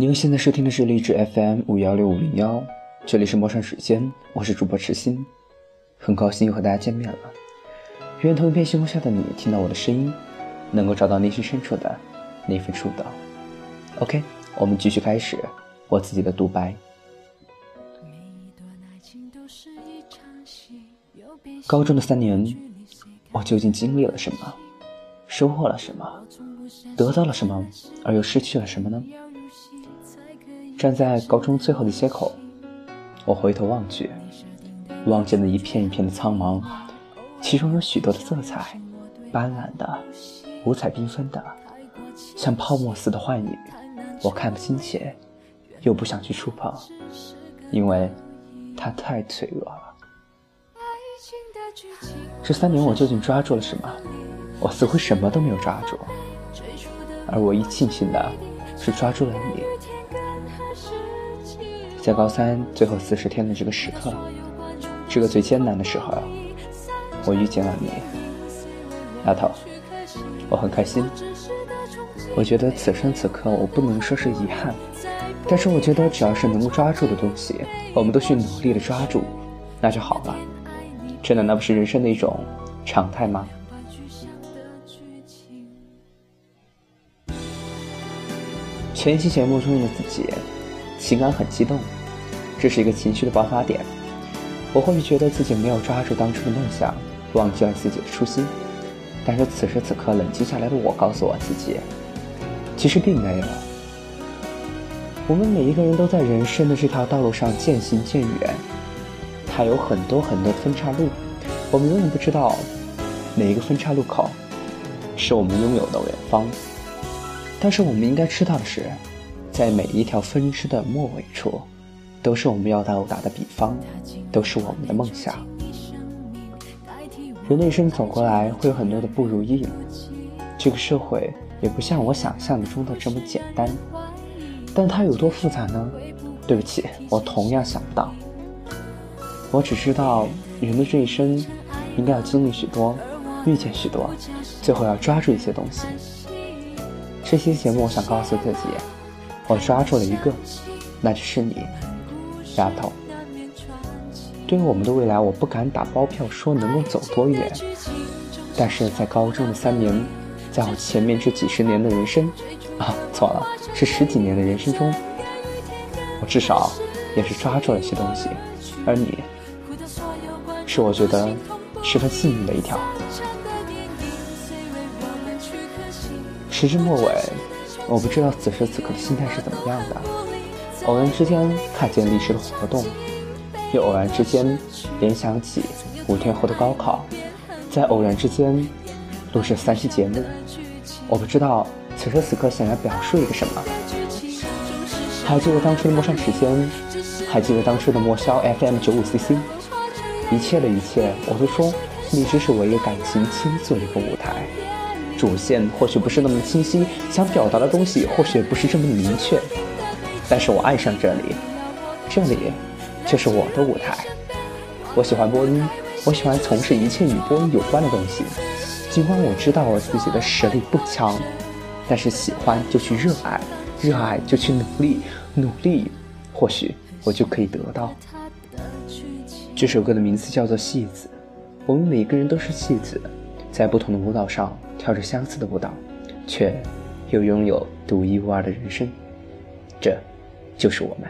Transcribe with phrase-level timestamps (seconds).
[0.00, 2.64] 您现在收听的是励志 FM 五幺六五零幺，
[3.04, 5.22] 这里是陌上时间，我是主播池心，
[5.98, 7.18] 很高兴又和大家见面了。
[8.22, 10.10] 愿同一片星空下的你听到我的声音，
[10.70, 11.94] 能够找到内心深处的
[12.46, 13.04] 那份触动。
[13.98, 14.22] OK，
[14.56, 15.36] 我们继续开始
[15.86, 16.74] 我自己的独白。
[21.66, 22.56] 高中的三年，
[23.32, 24.54] 我究竟经历了什么？
[25.26, 26.26] 收获了什么？
[26.96, 27.62] 得到了什么？
[28.02, 29.04] 而又失去了什么呢？
[30.80, 32.32] 站在高中最后的街口，
[33.26, 34.10] 我回头望去，
[35.04, 36.58] 望见了一片一片的苍茫，
[37.38, 38.80] 其中有许多的色彩，
[39.30, 39.98] 斑斓的，
[40.64, 41.44] 五彩缤纷的，
[42.34, 43.58] 像泡沫似的幻影，
[44.22, 45.14] 我看不清切，
[45.82, 46.74] 又不想去触碰，
[47.70, 48.10] 因为
[48.74, 49.82] 它太脆弱了。
[52.42, 53.96] 这三年我究竟抓住了什么？
[54.58, 55.98] 我似乎什么都没有抓住，
[57.26, 58.32] 而唯一庆幸的
[58.78, 59.62] 是抓住了你。
[62.02, 64.12] 在高三最后四十天的这个时刻，
[65.08, 66.22] 这个最艰难的时候，
[67.26, 67.90] 我遇见了你，
[69.26, 69.50] 丫头，
[70.48, 71.04] 我很开心。
[72.34, 74.74] 我觉得此生此刻我不能说是遗憾，
[75.46, 77.56] 但是我觉得只要是能够抓住的东西，
[77.92, 79.22] 我们都去努力的抓住，
[79.80, 80.34] 那就好了。
[81.22, 82.40] 这难道不是人生的一种
[82.84, 83.46] 常态吗？
[88.94, 90.24] 前期节目中的自己。
[91.00, 91.80] 情感很激动，
[92.58, 93.80] 这是一个情绪的爆发点。
[94.72, 96.94] 我或许觉得自己没有抓住当初的梦想，
[97.32, 98.46] 忘记了自己的初心。
[99.24, 101.78] 但是此时此刻冷静下来的我，告诉我自己，
[102.76, 103.44] 其实并没有。
[105.26, 108.54] 我们每一个人都在人生的这条道路上渐行渐远，
[109.46, 111.08] 它有很多很多分岔路，
[111.70, 112.56] 我们永远不知道
[113.34, 114.28] 哪一个分岔路口
[115.16, 116.46] 是我们拥有的远方。
[117.58, 118.84] 但是我们应该知道的是。
[119.60, 121.60] 在每一条分支的末尾处，
[122.22, 123.76] 都是我们要到达的彼方，
[124.32, 125.34] 都是我们的梦想。
[127.46, 129.66] 人的一生走过来，会有很多的不如意。
[130.56, 133.68] 这个社会也不像我想象中的这么简单，
[134.74, 135.90] 但它有多复杂呢？
[136.46, 138.14] 对不起，我同样想不到。
[139.50, 140.26] 我只知道，
[140.62, 141.36] 人的这一生，
[141.98, 142.96] 应该要经历许多，
[143.44, 144.08] 遇见许多，
[144.62, 145.86] 最后要抓住一些东西。
[147.22, 148.60] 这期节目，我想告诉自己。
[149.50, 150.32] 我抓住了一个，
[151.00, 151.56] 那就是你，
[152.56, 152.92] 丫头。
[154.46, 157.50] 对于我们的未来，我不敢打包票说能够走多远，
[158.56, 159.92] 但是在高中的三年，
[160.52, 162.30] 在我前面这几十年的人生，
[162.78, 163.44] 啊，错了，
[163.74, 164.94] 是十几年的人生中，
[166.20, 166.70] 我至少
[167.16, 168.28] 也是抓住了一些东西，
[168.86, 169.18] 而你，
[170.64, 171.28] 是我觉得
[171.82, 172.78] 十分幸运的一条。
[176.52, 177.49] 时至末尾。
[177.90, 179.96] 我不知道此时此刻的心态是怎么样的。
[180.86, 182.84] 偶然之间看见历史的活动，
[183.72, 184.56] 又偶然之间
[185.00, 185.62] 联想起
[186.06, 187.04] 五天后的高考，
[187.68, 188.64] 在偶然之间
[189.32, 190.22] 录制三期节目。
[191.08, 193.60] 我不知道此时此刻想要表述一个什么。
[195.26, 196.70] 还记得当初的陌上时间，
[197.28, 199.32] 还记得当初的莫萧 FM 九五 CC，
[200.30, 201.74] 一切的一切，我都说，
[202.12, 204.46] 荔枝是我一个感情倾诉的一个舞台。
[205.20, 209.38] 主线或许不是那么清晰，想表达的东西或许不是这么明确，
[210.30, 211.34] 但是我爱上这里，
[212.08, 212.38] 这里
[213.06, 213.98] 就是我的舞台。
[214.94, 215.62] 我喜欢播音，
[216.06, 218.24] 我喜欢从事一切与播音有关的东西。
[218.90, 221.20] 尽管我知道我自己的实力不强，
[221.86, 223.38] 但是喜欢就去热爱，
[223.82, 225.02] 热爱就去努力，
[225.34, 225.90] 努力
[226.32, 227.94] 或许我就可以得到。
[229.54, 231.08] 这首歌的名字叫做《戏子》，
[231.66, 232.98] 我们每个人都是戏子，
[233.52, 234.56] 在不同的舞蹈上。
[234.78, 235.74] 跳着相似的舞蹈，
[236.26, 236.54] 却
[237.10, 238.88] 又拥有独一无二的人生，
[239.78, 239.94] 这
[240.56, 241.06] 就是我们。